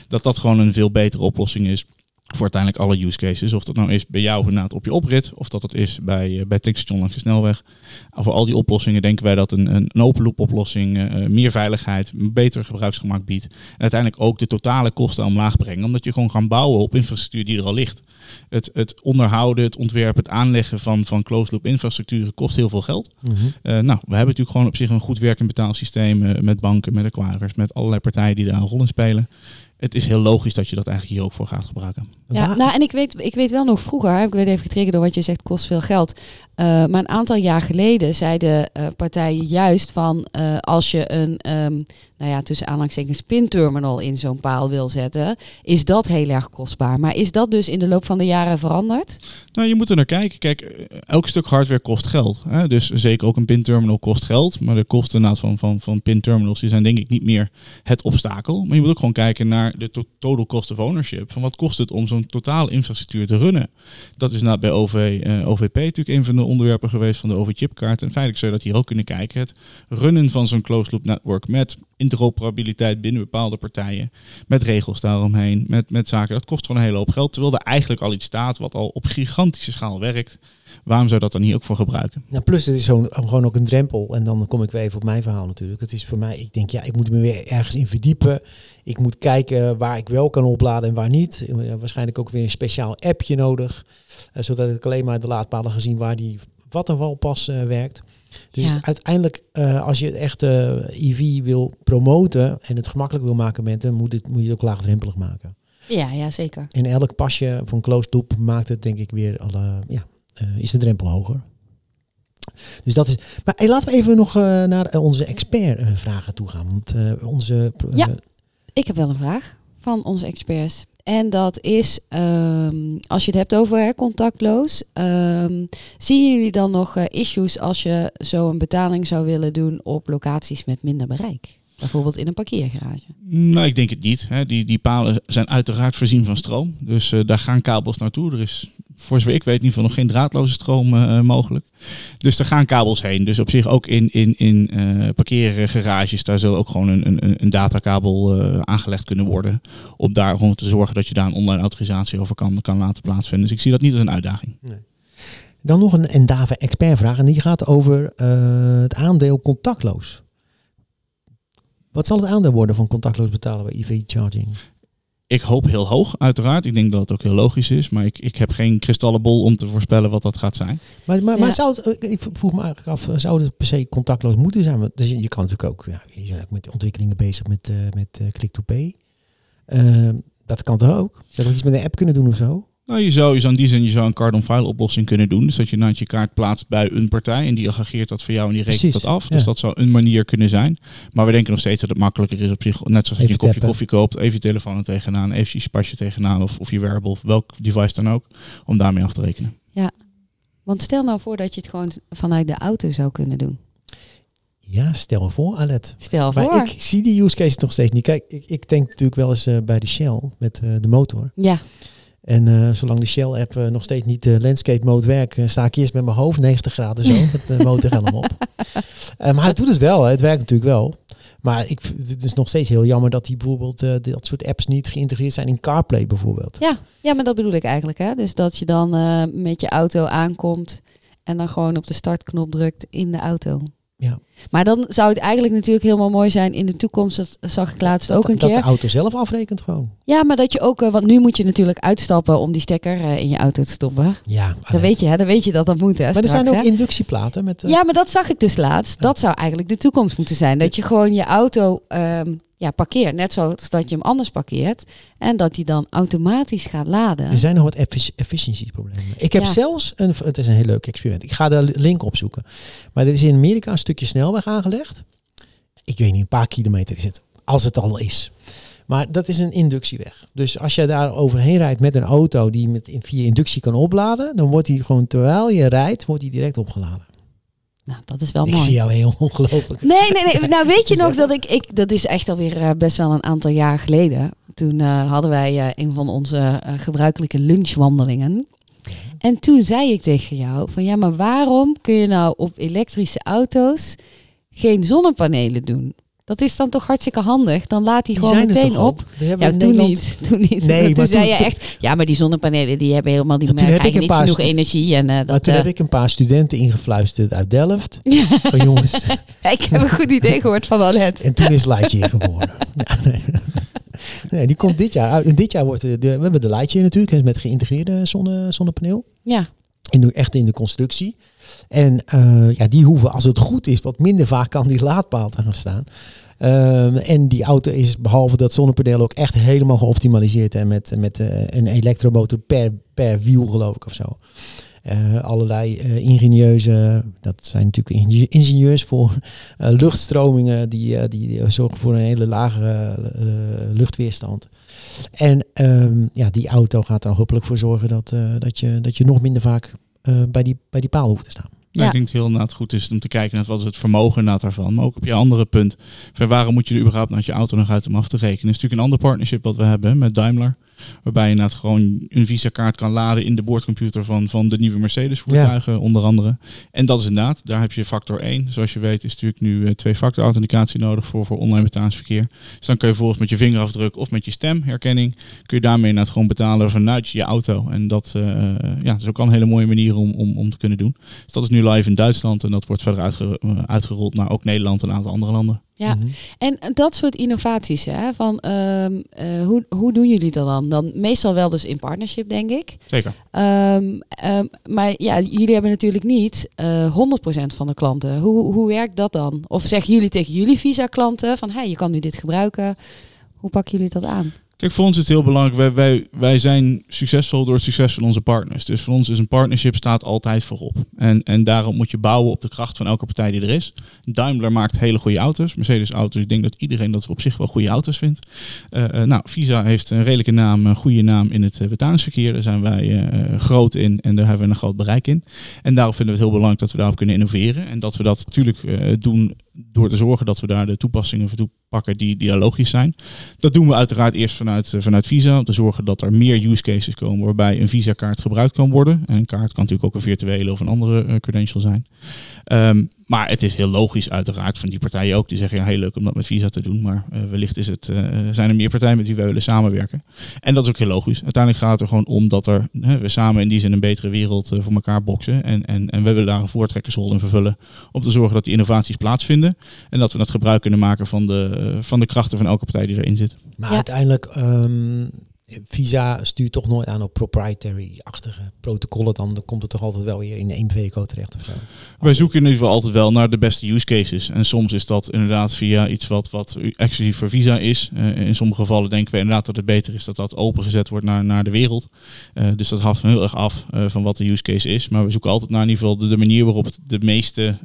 [0.08, 1.86] Dat dat gewoon een veel betere oplossing is.
[2.28, 3.54] Voor uiteindelijk alle use cases.
[3.54, 6.30] Of dat nou is bij jou inderdaad op je oprit, of dat het is bij,
[6.30, 7.64] uh, bij tankstation langs de snelweg.
[8.12, 12.12] Voor al die oplossingen denken wij dat een, een open loop oplossing uh, meer veiligheid,
[12.16, 13.46] beter gebruiksgemak biedt.
[13.46, 17.46] En uiteindelijk ook de totale kosten omlaag brengen, omdat je gewoon gaan bouwen op infrastructuur
[17.46, 18.02] die er al ligt.
[18.50, 22.82] Het, het onderhouden, het ontwerpen, het aanleggen van, van closed loop infrastructuren kost heel veel
[22.82, 23.14] geld.
[23.22, 23.48] Mm -hmm.
[23.48, 27.06] uh, nou, we hebben natuurlijk gewoon op zich een goed werkend betaalsysteem met banken, met
[27.06, 29.28] acquirers, met allerlei partijen die daar een rol in spelen
[29.78, 32.08] het is heel logisch dat je dat eigenlijk hier ook voor gaat gebruiken.
[32.30, 35.04] Ja, nou en ik weet, ik weet wel nog vroeger, ik weet even getriggerd door
[35.04, 36.20] wat je zegt, kost veel geld.
[36.60, 41.40] Uh, maar een aantal jaar geleden zeiden uh, partijen juist van uh, als je een,
[41.50, 41.86] um,
[42.18, 47.00] nou ja, tussen aanhalingstekens pinterminal in zo'n paal wil zetten, is dat heel erg kostbaar.
[47.00, 49.18] Maar is dat dus in de loop van de jaren veranderd?
[49.54, 50.40] Nou, je moet er naar kijken.
[50.40, 50.62] Kijk,
[51.08, 52.44] elk stuk hardware kost geld.
[52.48, 52.68] Hè?
[52.68, 54.60] Dus zeker ook een pinterminal kost geld.
[54.60, 57.50] Maar de kosten van, van, van pinterminals die zijn denk ik niet meer
[57.84, 58.64] het obstakel.
[58.64, 61.32] Maar je moet ook gewoon kijken naar de to total cost of ownership.
[61.32, 63.70] Van wat kost het om zo'n totale infrastructuur te runnen?
[64.18, 68.02] Dat is nou bij OV, OVP natuurlijk een van de onderwerpen geweest van de OV-chipkaart.
[68.02, 69.40] En feitelijk zou je dat hier ook kunnen kijken.
[69.40, 69.54] Het
[69.90, 74.12] runnen van zo'n closed loop network met interoperabiliteit binnen bepaalde partijen.
[74.48, 76.34] Met regels daaromheen, met, met zaken.
[76.34, 77.34] Dat kost gewoon een hele hoop geld.
[77.34, 80.40] Terwijl er eigenlijk al iets staat wat al op gigantische schaal werkt.
[80.84, 82.24] Waarom zou dat dan hier ook voor gebruiken?
[82.30, 84.16] Ja, plus het is zo, gewoon ook een drempel.
[84.16, 85.82] En dan kom ik weer even op mijn verhaal natuurlijk.
[85.82, 88.42] Het is voor mij, ik denk ja, ik moet me weer ergens in verdiepen.
[88.84, 91.46] Ik moet kijken waar ik wel kan opladen en waar niet.
[91.80, 93.86] Waarschijnlijk ook weer een speciaal appje nodig.
[94.34, 98.02] Uh, zodat ik alleen maar de laadpalen gezien waar die Vattenfall pas uh, werkt.
[98.52, 98.80] Dus ja.
[98.82, 103.82] uiteindelijk, uh, als je echt uh, EV wil promoten en het gemakkelijk wil maken met
[103.82, 105.56] dan moet, het, moet je het ook laagdrempelig maken.
[105.88, 106.68] Ja, ja, zeker.
[106.72, 110.06] En elk pasje van closed loop maakt het denk ik weer alle, ja,
[110.58, 111.42] is de drempel hoger.
[112.84, 113.18] Dus dat is.
[113.46, 116.68] Maar hey, laten we even nog uh, naar onze expertvragen toe gaan.
[116.70, 117.74] Want uh, onze.
[117.94, 118.10] ja,
[118.74, 120.86] ik heb wel een vraag van onze experts.
[121.04, 126.72] En dat is, um, als je het hebt over hè, contactloos, um, zien jullie dan
[126.72, 131.08] nog uh, issues als je zo een betaling zou willen doen op locaties met minder
[131.08, 131.60] bereik?
[131.80, 133.06] Bijvoorbeeld in een parkeergarage?
[133.30, 134.26] Nou, ik denk het niet.
[134.30, 134.46] Hè.
[134.46, 136.76] Die, die palen zijn uiteraard voorzien van stroom.
[136.80, 138.32] Dus uh, daar gaan kabels naartoe.
[138.32, 141.68] Er is, voor zover ik weet, in ieder geval nog geen draadloze stroom uh, mogelijk.
[142.18, 143.24] Dus er gaan kabels heen.
[143.24, 147.44] Dus op zich ook in, in, in uh, parkeergarages, daar zal ook gewoon een, een,
[147.44, 149.62] een datakabel aangelegd kunnen worden.
[149.98, 153.02] Om daar gewoon te zorgen dat je daar een online autorisatie over kan, kan laten
[153.02, 153.48] plaatsvinden.
[153.48, 154.58] Dus ik zie dat niet als een uitdaging.
[154.62, 154.80] Nee.
[155.62, 157.18] Dan nog een Endava expertvraag.
[157.18, 158.12] En die gaat over
[158.82, 160.22] het aandeel contactloos.
[161.92, 164.48] Wat zal het aandeel worden van contactloos betalen bij EV-charging?
[165.28, 166.66] Ik hoop heel hoog, uiteraard.
[166.66, 167.90] Ik denk dat het ook heel logisch is.
[167.90, 170.80] Maar ik, ik heb geen kristallenbol om te voorspellen wat dat gaat zijn.
[171.04, 171.40] Maar, maar, ja.
[171.40, 174.80] maar zou het, ik vroeg me eigenlijk af, zou het per se contactloos moeten zijn?
[174.80, 177.78] Want dus je kan natuurlijk ook, ja, je bent ook met ontwikkelingen bezig met, uh,
[177.96, 178.96] met uh, Click-to-Pay.
[179.68, 180.10] Uh,
[180.46, 181.24] dat kan toch ook?
[181.28, 182.67] Zou je iets met een app kunnen doen of zo?
[182.88, 185.46] Nou, je zou, je zou in die zin je zou een card-on-file oplossing kunnen doen.
[185.46, 188.34] Dus dat je naast je kaart plaatst bij een partij en die aggregeert dat voor
[188.34, 189.28] jou en die rekent Precies, dat af.
[189.28, 189.46] Dus ja.
[189.46, 190.78] dat zou een manier kunnen zijn.
[191.12, 192.84] Maar we denken nog steeds dat het makkelijker is op zich.
[192.84, 193.70] Net zoals dat je een kopje tappen.
[193.70, 197.10] koffie koopt, even je telefoon er tegenaan, even je pasje tegenaan of, of je wearable
[197.10, 198.26] of welk device dan ook.
[198.66, 199.58] Om daarmee af te rekenen.
[199.70, 199.92] Ja,
[200.64, 203.58] want stel nou voor dat je het gewoon vanuit de auto zou kunnen doen.
[204.60, 205.96] Ja, stel voor, Alet.
[205.98, 206.62] Stel maar voor.
[206.62, 208.04] ik zie die use case nog steeds niet.
[208.04, 211.32] Kijk, ik, ik denk natuurlijk wel eens uh, bij de Shell met uh, de motor.
[211.36, 211.60] Ja.
[212.28, 215.76] En uh, zolang de Shell-app uh, nog steeds niet de landscape mode werkt, sta ik
[215.76, 218.28] eerst met mijn hoofd 90 graden zo, met mijn motorhelm op.
[219.18, 220.12] maar het doet het wel, hè.
[220.12, 220.96] het werkt natuurlijk wel.
[221.42, 224.88] Maar ik, het is nog steeds heel jammer dat die bijvoorbeeld dat soort apps niet
[224.88, 226.58] geïntegreerd zijn in CarPlay bijvoorbeeld.
[226.60, 227.98] Ja, ja maar dat bedoel ik eigenlijk.
[227.98, 228.16] Hè?
[228.16, 228.90] Dus dat je dan
[229.42, 230.82] met je auto aankomt
[231.24, 233.62] en dan gewoon op de startknop drukt in de auto.
[233.98, 234.20] Ja.
[234.52, 237.18] Maar dan zou het eigenlijk natuurlijk helemaal mooi zijn in de toekomst.
[237.18, 238.50] Dat zag ik laatst ook een dat keer.
[238.50, 239.90] Dat de auto zelf afrekent gewoon.
[240.04, 242.98] Ja, maar dat je ook, uh, want nu moet je natuurlijk uitstappen om die stekker
[242.98, 244.16] uh, in je auto te stoppen.
[244.26, 245.98] Ja, dan weet je, hè, dan weet je dat dat moet.
[245.98, 246.70] Hè, maar straks, er zijn ook hè?
[246.70, 247.64] inductieplaten met.
[247.64, 247.72] Uh...
[247.72, 249.02] Ja, maar dat zag ik dus laatst.
[249.02, 250.58] Dat zou eigenlijk de toekomst moeten zijn.
[250.58, 254.84] Dat je gewoon je auto um, ja, parkeert, net zoals dat je hem anders parkeert.
[255.18, 257.32] En dat hij dan automatisch gaat laden.
[257.32, 259.04] Er zijn nog wat effic efficiëntieproblemen.
[259.18, 259.52] Ik heb Ja.
[259.52, 261.24] zelfs, een, het is een heel leuk experiment.
[261.24, 262.44] Ik ga de link opzoeken.
[262.94, 265.04] Maar er is in Amerika een stukje snelweg aangelegd.
[265.84, 267.22] Ik weet niet, een paar kilometer is het.
[267.44, 268.32] Als het al is.
[268.86, 270.28] Maar dat is een inductieweg.
[270.34, 274.36] Dus als je daar overheen rijdt met een auto die met, via inductie kan opladen,
[274.36, 277.06] dan wordt die gewoon terwijl je rijdt, wordt die direct opgeladen.
[277.88, 278.64] Nou, dat is wel ik mooi.
[278.64, 279.82] zie jou heel ongelooflijk.
[279.82, 280.50] Nee, nee, nee.
[280.50, 281.76] Nou, weet je nog dat ik, ik...
[281.76, 284.32] Dat is echt alweer uh, best wel een aantal jaar geleden.
[284.54, 288.48] Toen uh, hadden wij uh, een van onze gebruikelijke lunchwandelingen.
[289.20, 290.84] En toen zei ik tegen jou van...
[290.84, 293.96] Ja, maar waarom kun je nou op elektrische auto's
[294.52, 295.94] geen zonnepanelen doen?
[296.28, 297.68] Dat is dan toch hartstikke handig.
[297.68, 299.04] Dan laat hij Die gewoon meteen op.
[299.20, 300.18] Ja, toen Nederland- niet.
[300.30, 300.66] Toen niet.
[300.66, 303.56] Nee, toen maar zei toen- je echt, ja, maar die zonnepanelen die hebben helemaal, toen
[303.56, 304.96] merken heb niet genoeg energie.
[304.96, 308.00] En, eh, Maar dat, toen eh, heb ik een paar studenten ingefluisterd uit Delft.
[308.04, 308.94] ja, Van jongens,
[309.52, 311.22] ik heb een goed idee gehoord van Alet.
[311.22, 312.50] en toen is Lightyear geboren.
[312.76, 313.22] Ja, nee.
[314.30, 315.26] nee, die komt dit jaar uit.
[315.26, 319.04] En dit jaar wordt de- we hebben de Lightyear natuurlijk met geïntegreerde zonne, zonnepaneel.
[319.24, 319.48] Ja,
[319.90, 321.16] In de, echt in de constructie.
[321.68, 325.30] En eh, ja, die hoeven, als het goed is, wat minder vaak aan die laadpaal
[325.30, 325.84] te gaan staan.
[326.38, 330.56] Ehm, en die auto is, behalve dat zonnepaneel, ook echt helemaal geoptimaliseerd.
[330.56, 334.18] En met, met eh, een elektromotor per, per wiel, geloof ik, of zo.
[334.88, 339.12] Eh, allerlei eh, ingenieuze, dat zijn natuurlijk inge- ingenieurs voor
[339.58, 342.66] eh, luchtstromingen die, eh, die zorgen voor een hele lage
[343.16, 343.24] eh,
[343.74, 344.50] luchtweerstand.
[345.12, 348.98] En ehm, ja, die auto gaat er hopelijk voor zorgen dat, eh, dat, je, dat
[348.98, 349.72] je nog minder vaak
[350.02, 351.50] eh, bij, die, bij die paal hoeft te staan.
[351.52, 351.86] Ja, Ja.
[351.86, 353.78] Ik denk dat het heel inderdaad goed is om te kijken naar wat is het
[353.78, 354.74] vermogen inderdaad daarvan.
[354.74, 355.76] Maar ook op je andere punt.
[356.28, 358.38] Waarom moet je er überhaupt naar je auto nog uit om af te rekenen?
[358.48, 360.56] Het is natuurlijk een ander partnership wat we hebben met Daimler.
[361.04, 364.80] Waarbij je inderdaad gewoon een Visa-kaart kan laden in de boordcomputer van, van de nieuwe
[364.80, 366.38] Mercedes-voertuigen, onder andere.
[366.72, 368.52] En dat is inderdaad, daar heb je factor 1.
[368.54, 372.28] Zoals je weet is natuurlijk nu eh, twee-factor authenticatie nodig voor, voor online betalingsverkeer.
[372.58, 375.90] Dus dan kun je volgens met je vingerafdruk of met je stemherkenning, kun je daarmee
[375.90, 377.70] inderdaad gewoon betalen vanuit je auto.
[377.70, 378.24] En dat, eh,
[378.84, 380.96] ja, dat is ook al een hele mooie manier om, om, om te kunnen doen.
[381.24, 384.30] Dus dat is nu live in Duitsland en dat wordt verder uitge- eh, uitgerold naar
[384.30, 385.62] ook Nederland en een aantal andere landen.
[385.78, 385.96] Ja.
[385.96, 386.08] Mhm.
[386.38, 390.70] En dat soort innovaties, hè, van, ehm, eh, hoe, hoe doen jullie dat dan?
[390.70, 390.92] dan?
[390.94, 392.78] Meestal wel dus in partnership, denk ik.
[392.86, 393.14] Zeker.
[393.32, 398.20] Ehm, ehm, maar ja, jullie hebben natuurlijk niet eh 100% van de klanten.
[398.20, 399.44] Hoe, hoe werkt dat dan?
[399.48, 402.76] Of zeggen jullie tegen jullie Visa-klanten van, hey, je kan nu dit gebruiken.
[403.36, 404.34] Hoe pakken jullie dat aan?
[404.58, 405.56] Kijk, voor ons is het heel belangrijk.
[405.56, 408.66] Wij, wij, wij zijn succesvol door het succes van onze partners.
[408.66, 410.76] Dus voor ons is een partnership staat altijd voorop.
[410.96, 413.74] En, en daarom moet je bouwen op de kracht van elke partij die er is.
[414.04, 415.56] Daimler maakt hele goede auto's.
[415.56, 416.22] Mercedes auto's.
[416.22, 418.28] Ik denk dat iedereen dat op zich wel goede auto's vindt.
[418.70, 422.34] Eh, eh, nou, Visa heeft een redelijke naam, een goede naam in het eh, betalingsverkeer.
[422.34, 425.24] Daar zijn wij groot in en daar hebben we een groot bereik in.
[425.62, 427.68] En daarom vinden we het heel belangrijk dat we daarop kunnen innoveren.
[427.68, 428.58] En dat we dat natuurlijk
[429.02, 432.70] doen door te zorgen dat we daar de toepassingen voor toepakken die, die daar logisch
[432.70, 432.96] zijn.
[433.40, 435.38] Dat doen we uiteraard eerst vanuit, eh, vanuit Visa.
[435.38, 439.04] Om te zorgen dat er meer use cases komen waarbij een Visa-kaart gebruikt kan worden.
[439.06, 441.86] En een kaart kan natuurlijk ook een virtuele of een andere eh, credential zijn.
[442.44, 445.30] Ehm, maar het is heel logisch uiteraard van die partijen ook.
[445.30, 446.82] Die zeggen ja, heel leuk om dat met Visa te doen.
[446.82, 447.86] Maar eh, wellicht is het,
[448.32, 450.04] zijn er meer partijen met wie wij willen samenwerken.
[450.40, 451.24] En dat is ook heel logisch.
[451.24, 453.80] Uiteindelijk gaat het er gewoon om dat er, hè, we samen in die zin een
[453.80, 455.44] betere wereld voor elkaar boksen.
[455.44, 457.58] En, en, en we willen daar een voortrekkersrol in vervullen.
[457.92, 459.56] Om te zorgen dat die innovaties plaatsvinden.
[459.90, 462.86] En dat we dat gebruik kunnen maken van de, van de krachten van elke partij
[462.86, 463.36] die erin zit.
[463.58, 463.76] Maar Ja.
[463.76, 465.08] uiteindelijk, ehm,
[465.68, 469.14] Visa stuurt toch nooit aan op proprietary-achtige protocollen.
[469.14, 471.52] Dan, komt het toch altijd wel weer in één VCO terecht of zo.
[472.00, 474.30] Wij zoeken in ieder geval altijd wel naar de beste use cases.
[474.30, 477.92] En soms is dat inderdaad via iets wat, wat exclusief voor Visa is.
[477.96, 481.06] Eh, in sommige gevallen denken we inderdaad dat het beter is dat dat opengezet wordt
[481.06, 481.88] naar, naar de wereld.
[482.34, 484.90] Eh, dus dat hangt heel erg af eh, van wat de use case is.
[484.90, 487.58] Maar we zoeken altijd naar in ieder geval de, manier waarop het de meeste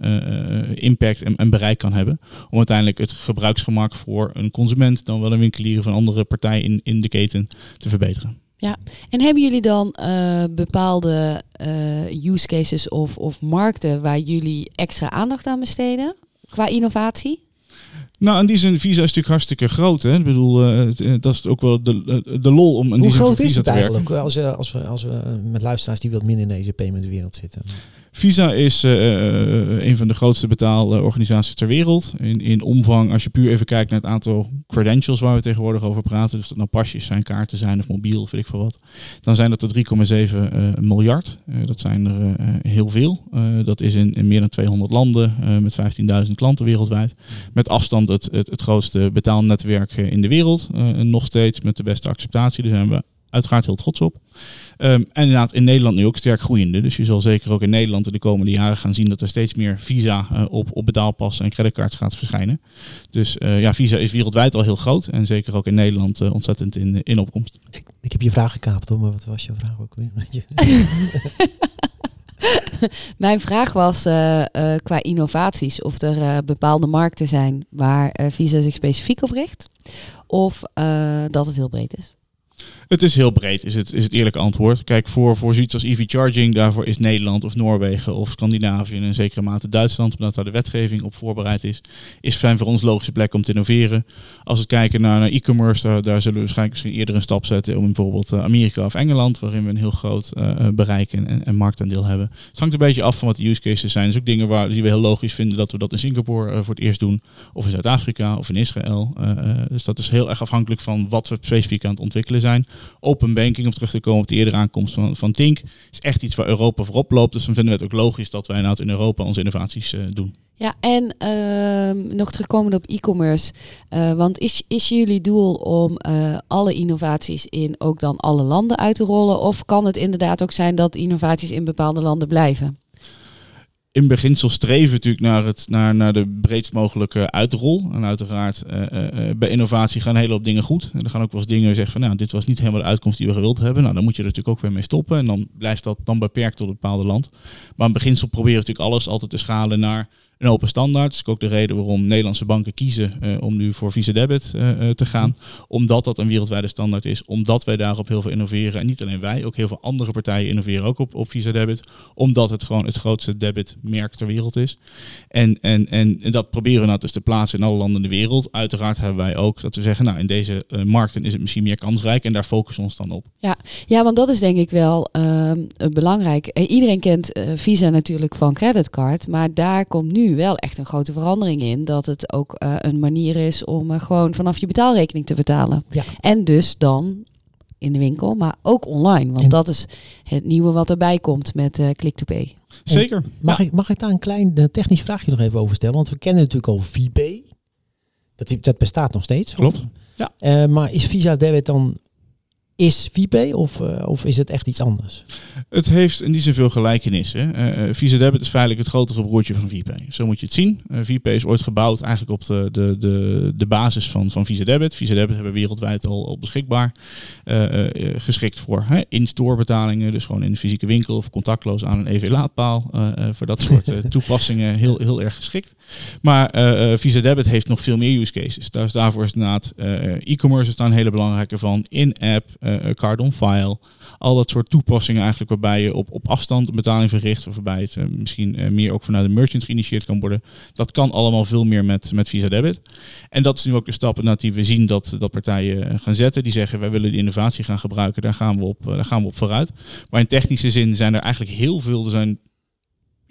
[0.74, 2.20] impact en, bereik kan hebben.
[2.50, 6.60] Om uiteindelijk het gebruiksgemak voor een consument, dan wel een winkelier of een andere partij
[6.60, 8.40] in, in de keten te verbeteren.
[9.10, 15.10] En hebben jullie dan eh, bepaalde eh, use cases of, of markten waar jullie extra
[15.10, 16.14] aandacht aan besteden
[16.50, 17.42] qua innovatie?
[18.18, 20.02] Nou, in die zin, Visa is natuurlijk hartstikke groot.
[20.02, 20.14] Hè?
[20.14, 23.38] Ik bedoel, eh, dat is ook wel de, de lol om in die Hoe groot
[23.38, 26.48] is Visa het eigenlijk als, als, we, als we met luisteraars die wat minder in
[26.48, 27.62] deze paymentwereld zitten?
[28.14, 32.12] Visa is eh, eh, een van de grootste betaalorganisaties ter wereld.
[32.18, 35.82] In, in omvang, als je puur even kijkt naar het aantal credentials waar we tegenwoordig
[35.82, 38.58] over praten, dus dat nou pasjes zijn, kaarten zijn of mobiel of weet ik veel
[38.58, 38.78] wat,
[39.20, 39.74] dan zijn dat er
[40.28, 41.38] 3,7 eh, miljard.
[41.46, 43.22] Eh, dat zijn er eh, heel veel.
[43.32, 45.76] Eh, dat is in, in meer dan 200 landen eh, met
[46.26, 47.14] 15.000 klanten wereldwijd.
[47.52, 50.68] Met afstand het, het, het grootste betaalnetwerk eh, in de wereld.
[50.74, 52.62] Eh, en nog steeds met de beste acceptatie.
[52.62, 54.16] Daar zijn we uiteraard heel trots op.
[54.82, 56.80] Ehm, en inderdaad in Nederland nu ook sterk groeiende.
[56.80, 59.28] Dus je zal zeker ook in Nederland in de komende jaren gaan zien dat er
[59.28, 62.60] steeds meer Visa eh, op, op betaalpassen en creditcards gaat verschijnen.
[63.10, 65.06] Dus eh, ja, Visa is wereldwijd al heel groot.
[65.06, 67.58] En zeker ook in Nederland eh, ontzettend in, in opkomst.
[67.70, 70.10] Ik, ik heb je vraag gekaapt hoor, maar wat was je vraag ook weer?
[73.16, 78.26] Mijn vraag was eh, eh, qua innovaties of er eh, bepaalde markten zijn waar eh,
[78.30, 79.70] Visa zich specifiek op richt
[80.26, 82.14] of eh, dat het heel breed is.
[82.92, 84.84] Het is heel breed, is het, is het eerlijke antwoord.
[84.84, 89.02] Kijk, voor, voor zoiets als EV charging, daarvoor is Nederland of Noorwegen of Scandinavië en
[89.02, 91.80] in zekere mate Duitsland, omdat daar de wetgeving op voorbereid is,
[92.20, 94.06] is fijn voor ons logische plek om te innoveren.
[94.44, 97.84] Als we kijken naar, e-commerce, daar, zullen we waarschijnlijk misschien eerder een stap zetten om
[97.84, 102.04] bijvoorbeeld eh, Amerika of Engeland, waarin we een heel groot uh, bereik en, en, marktaandeel
[102.04, 102.30] hebben.
[102.48, 104.10] Het hangt een beetje af van wat de use cases zijn.
[104.10, 106.74] Zijn ook dingen waar, die we heel logisch vinden dat we dat in Singapore voor
[106.74, 107.20] het eerst doen,
[107.52, 109.14] of in Zuid-Afrika of in Israël.
[109.68, 112.66] dus dat is heel erg afhankelijk van wat we specifiek aan het ontwikkelen zijn.
[113.00, 116.22] Open banking, om terug te komen op de eerdere aankomst van, van Tink, is echt
[116.22, 117.32] iets waar Europa voorop loopt.
[117.32, 120.04] Dus dan vinden we het ook logisch dat wij nou in Europa onze innovaties uh,
[120.10, 120.34] doen.
[120.54, 123.52] Ja, en uh, nog terugkomend op e-commerce.
[123.90, 128.78] Uh, want is, is jullie doel om uh, alle innovaties in ook dan alle landen
[128.78, 129.40] uit te rollen?
[129.40, 132.81] Of kan het inderdaad ook zijn dat innovaties in bepaalde landen blijven?
[133.92, 137.88] In beginsel streven natuurlijk naar, het, naar, naar de breedst mogelijke uitrol.
[137.92, 140.90] En uiteraard uh, uh, bij innovatie gaan een hele hoop dingen goed.
[140.92, 142.86] En er gaan ook wel eens dingen zeggen van nou, dit was niet helemaal de
[142.86, 143.82] uitkomst die we gewild hebben.
[143.82, 145.18] Nou, dan moet je er natuurlijk ook weer mee stoppen.
[145.18, 147.28] En dan blijft dat dan beperkt tot een bepaalde land.
[147.76, 150.08] Maar in beginsel proberen we natuurlijk alles altijd te schalen naar
[150.42, 151.10] een open standaard.
[151.10, 154.52] Dat is ook de reden waarom Nederlandse banken kiezen uh, om nu voor Visa Debit
[154.56, 155.36] uh, uh, te gaan.
[155.68, 157.24] Omdat dat een wereldwijde standaard is.
[157.24, 158.80] Omdat wij daarop heel veel innoveren.
[158.80, 161.80] En niet alleen wij, ook heel veel andere partijen innoveren ook op, op Visa Debit.
[162.14, 164.78] Omdat het gewoon het grootste debitmerk ter wereld is.
[165.28, 168.02] En, en, en, en dat proberen we nou dus te plaatsen in alle landen in
[168.02, 168.48] de wereld.
[168.52, 171.78] Uiteraard hebben wij ook dat we zeggen, nou in deze markten is het misschien meer
[171.78, 172.24] kansrijk.
[172.24, 173.26] En daar focussen we ons dan op.
[173.38, 175.58] Ja, ja want dat is denk ik wel ehm,
[175.92, 176.46] belangrijk.
[176.68, 179.28] Iedereen kent Visa natuurlijk van creditcard.
[179.28, 181.84] Maar daar komt nu wel echt een grote verandering in.
[181.84, 185.84] Dat het ook uh, een manier is om uh, gewoon vanaf je betaalrekening te betalen.
[185.90, 186.02] Ja.
[186.20, 187.24] En dus dan
[187.78, 189.32] in de winkel, maar ook online.
[189.32, 189.84] Want En- dat is
[190.24, 192.54] het nieuwe wat erbij komt met eh Click-to-Pay.
[192.84, 193.22] Zeker.
[193.40, 195.94] Mag, ik, mag ik daar een klein eh, technisch vraagje nog even over stellen?
[195.94, 197.44] Want we kennen natuurlijk al VPay.
[198.34, 199.54] Dat, dat bestaat nog steeds.
[199.54, 199.84] Klopt.
[200.16, 200.30] Ja.
[200.38, 201.96] Eh, maar is Visa Debit dan...
[202.82, 205.24] Is VPay of, eh, of is het echt iets anders?
[205.68, 207.54] Het heeft in die zin veel gelijkenissen.
[207.54, 210.06] Eh, eh, Visa Debit is feitelijk het grotere broertje van VPay.
[210.08, 210.80] Zo moet je het zien.
[210.90, 214.64] Eh VPay is ooit gebouwd eigenlijk op de, de, de, de basis van, van Visa
[214.64, 214.94] Debit.
[214.94, 216.92] Visa Debit hebben we wereldwijd al, al beschikbaar.
[218.16, 220.12] Geschikt voor in-store betalingen.
[220.12, 222.90] Dus gewoon in de fysieke winkel of contactloos aan een EV-laadpaal.
[223.32, 225.74] Voor dat soort toepassingen heel, heel erg geschikt.
[226.22, 226.50] Maar
[226.98, 228.70] Visa Debit heeft nog veel meer use cases.
[228.70, 229.72] Daar is, daarvoor is inderdaad
[230.24, 231.84] e-commerce is daar een hele belangrijke van.
[231.88, 232.46] In-app,
[232.94, 233.78] card on file.
[234.18, 237.46] Al dat soort toepassingen eigenlijk waarbij je op, op afstand betaling verricht.
[237.46, 240.42] Of waarbij het eh, misschien eh, meer ook vanuit de merchant geïnitieerd kan worden.
[240.72, 242.80] Dat kan allemaal veel meer met, met Visa Debit.
[243.28, 246.14] En dat is nu ook de stap die we zien dat, dat partijen eh, gaan
[246.14, 246.42] zetten.
[246.42, 248.22] Die zeggen wij willen die innovatie gaan gebruiken.
[248.22, 249.72] Daar gaan we op, eh, daar gaan we op vooruit.
[250.10, 252.04] Maar in technische zin zijn er eigenlijk heel veel.
[252.04, 252.38] Er zijn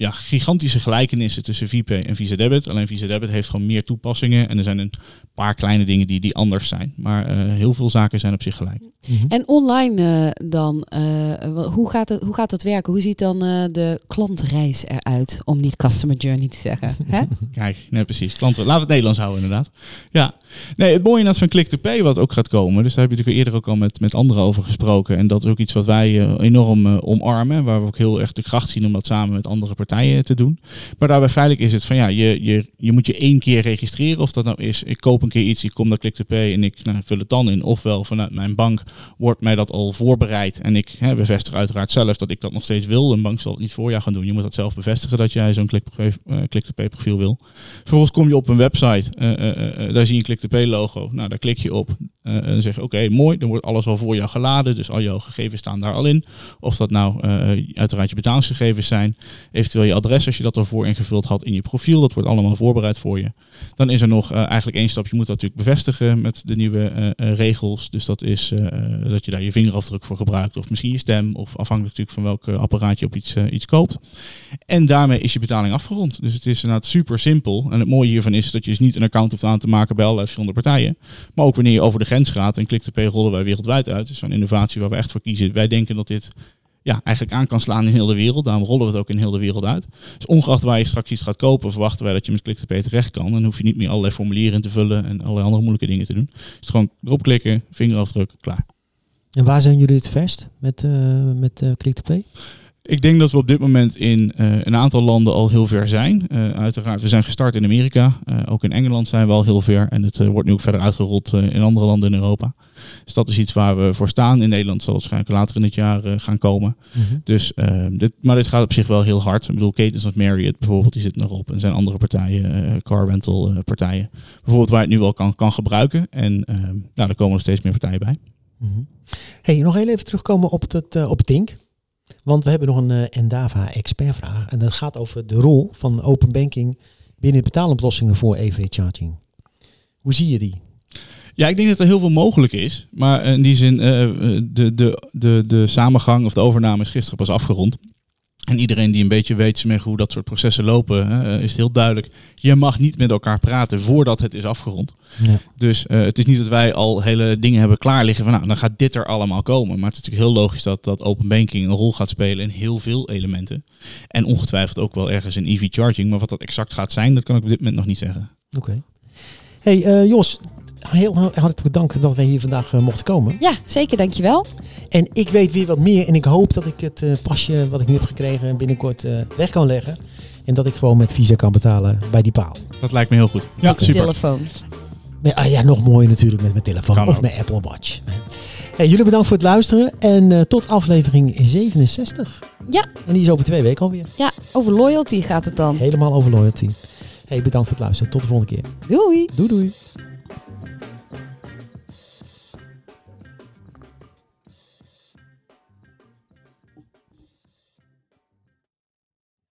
[0.01, 2.69] ja, gigantische gelijkenissen tussen VPay en Visa Debit.
[2.69, 4.49] Alleen Visa Debit heeft gewoon meer toepassingen.
[4.49, 4.91] En er zijn een
[5.33, 6.93] paar kleine dingen die, die anders zijn.
[6.95, 8.81] Maar eh, heel veel zaken zijn op zich gelijk.
[9.07, 9.25] Mhm.
[9.27, 12.93] En online eh, dan, eh, hoe, gaat het, hoe gaat dat werken?
[12.93, 15.41] Hoe ziet dan eh, de klantreis eruit?
[15.43, 16.95] Om niet customer journey te zeggen.
[17.05, 17.21] Hè?
[17.51, 18.33] Kijk, nee, precies.
[18.33, 19.69] Klanten, laten we het Nederlands houden inderdaad.
[20.11, 20.33] Ja,
[20.75, 22.83] nee, het mooie inderdaad van Click-to-Pay wat ook gaat komen.
[22.83, 25.17] Dus daar heb je natuurlijk eerder ook al met, met anderen over gesproken.
[25.17, 27.63] En dat is ook iets wat wij eh, enorm eh, omarmen.
[27.63, 30.35] Waar we ook heel erg de kracht zien om dat samen met andere partijen te
[30.35, 30.59] doen.
[30.97, 34.21] Maar daarbij feitelijk is het van ja, je, je, je moet je één keer registreren.
[34.21, 36.83] Of dat nou is, ik koop een keer iets, ik kom naar Click-to-Pay en ik
[36.83, 37.63] nou, vul het dan in.
[37.63, 38.83] Ofwel vanuit mijn bank
[39.17, 40.61] wordt mij dat al voorbereid.
[40.61, 43.11] En ik hè, bevestig uiteraard zelf dat ik dat nog steeds wil.
[43.11, 44.25] Een bank zal het niet voor jou gaan doen.
[44.25, 46.07] Je moet dat zelf bevestigen dat jij zo'n Click- eh,
[46.49, 47.39] Click-to-Pay profiel wil.
[47.79, 51.09] Vervolgens kom je op een website, eh, eh, eh, daar zie je een Click-to-Pay logo.
[51.11, 51.89] Nou, daar klik je op
[52.23, 54.75] en dan zeg je oké, mooi, dan wordt alles al voor jou geladen.
[54.75, 56.23] Dus al jouw gegevens staan daar al in.
[56.59, 57.29] Of dat nou eh,
[57.73, 59.17] uiteraard je betalingsgegevens zijn,
[59.51, 62.01] eventueel je adres als je dat ervoor ingevuld had in je profiel.
[62.01, 63.31] Dat wordt allemaal voorbereid voor je.
[63.75, 66.55] Dan is er nog eh, eigenlijk één stap, je moet dat natuurlijk bevestigen met de
[66.55, 67.89] nieuwe eh, eh, regels.
[67.89, 71.35] Dus dat is eh, dat je daar je vingerafdruk voor gebruikt of misschien je stem.
[71.35, 73.97] Of afhankelijk natuurlijk van welk eh, apparaat je op iets, eh, iets koopt.
[74.65, 76.21] En daarmee is je betaling afgerond.
[76.21, 77.67] Dus het is inderdaad super simpel.
[77.71, 79.95] En het mooie hiervan is dat je dus niet een account hoeft aan te maken
[79.95, 80.97] bij allerlei verschillende partijen.
[81.33, 84.07] Maar ook wanneer je over de grens gaat en Click-to-Pay rollen wij wereldwijd uit.
[84.07, 85.53] Dus zo'n innovatie waar we echt voor kiezen.
[85.53, 86.27] Wij denken dat dit
[86.81, 88.45] ja, eigenlijk aan kan slaan in heel de wereld.
[88.45, 89.87] Daarom rollen we het ook in heel de wereld uit.
[90.17, 93.11] Dus ongeacht waar je straks iets gaat kopen, verwachten wij dat je met Click-to-Pay terecht
[93.11, 93.31] kan.
[93.31, 96.05] Dan hoef je niet meer allerlei formulieren in te vullen en allerlei andere moeilijke dingen
[96.05, 96.29] te doen.
[96.59, 98.65] Dus gewoon erop klikken, vingerafdruk, klaar.
[99.31, 100.91] En waar zijn jullie het verst met, eh
[101.35, 102.23] met Click-to-Pay?
[102.81, 105.87] Ik denk dat we op dit moment in eh, een aantal landen al heel ver
[105.87, 106.27] zijn.
[106.27, 108.19] Eh, uiteraard, we zijn gestart in Amerika.
[108.25, 109.87] Eh, ook in Engeland zijn we al heel ver.
[109.89, 112.53] En het wordt nu ook verder uitgerold in andere landen in Europa.
[113.03, 114.41] Dus dat is iets waar we voor staan.
[114.41, 116.75] In Nederland zal het waarschijnlijk later in het jaar gaan komen.
[117.23, 119.47] Dus, eh, dit, maar dit gaat op zich wel heel hard.
[119.47, 121.47] Ik bedoel, Ketens of Marriott bijvoorbeeld, die zit nog op.
[121.47, 124.09] En er zijn andere partijen, car rental partijen.
[124.33, 126.07] Bijvoorbeeld waar je het nu wel kan, kan gebruiken.
[126.09, 128.15] En eh, nou, daar komen er steeds meer partijen bij.
[128.57, 128.79] Mhm.
[129.41, 131.57] Hey, nog heel even terugkomen op het, op Tink.
[132.23, 134.49] Want we hebben nog een eh, Endava expertvraag.
[134.49, 136.77] En dat gaat over de rol van open banking
[137.19, 139.15] binnen betaaloplossingen voor EV-charging.
[139.97, 140.61] Hoe zie je die?
[141.33, 142.87] Ja, ik denk dat er heel veel mogelijk is.
[142.91, 146.89] Maar in die zin, eh, eh, de, de, de, de samengang of de overname is
[146.89, 147.77] gisteren pas afgerond.
[148.41, 151.71] En iedereen die een beetje weet hoe dat soort processen lopen, hè, is het heel
[151.71, 152.07] duidelijk.
[152.35, 154.93] Je mag niet met elkaar praten voordat het is afgerond.
[155.23, 155.39] Ja.
[155.57, 158.47] Dus eh, het is niet dat wij al hele dingen hebben klaar liggen van nou,
[158.47, 159.79] dan gaat dit er allemaal komen.
[159.79, 162.49] Maar het is natuurlijk heel logisch dat, dat open banking een rol gaat spelen in
[162.49, 163.65] heel veel elementen.
[164.07, 166.09] En ongetwijfeld ook wel ergens in EV charging.
[166.09, 168.29] Maar wat dat exact gaat zijn, dat kan ik op dit moment nog niet zeggen.
[168.57, 168.81] Oké.
[169.59, 170.39] Hey eh, Jos,
[170.87, 173.37] heel hartelijk bedankt dat wij hier vandaag eh, mochten komen.
[173.39, 174.45] Ja, zeker, dankjewel.
[174.89, 177.81] En ik weet weer wat meer en ik hoop dat ik het eh, pasje wat
[177.81, 179.97] ik nu heb gekregen binnenkort eh, weg kan leggen.
[180.45, 182.55] En dat ik gewoon met Visa kan betalen bij die paal.
[182.81, 183.47] Dat lijkt me heel goed.
[183.59, 184.01] Ja, Met je super.
[184.01, 184.39] telefoon.
[185.21, 187.21] Maar, ah, ja, nog mooier natuurlijk met mijn telefoon Kan of ook.
[187.21, 187.99] mijn Apple Watch.
[188.75, 192.39] Hey, jullie bedankt voor het luisteren en eh, tot aflevering 67.
[192.69, 192.85] Ja.
[193.07, 194.05] En die is over twee weken alweer.
[194.17, 195.75] Ja, over loyalty gaat het dan.
[195.77, 196.69] Helemaal over loyalty.
[197.27, 198.11] Hey, bedankt voor het luisteren.
[198.11, 198.63] Tot de volgende keer.
[198.87, 199.25] Doei!
[199.35, 199.73] Doei doei.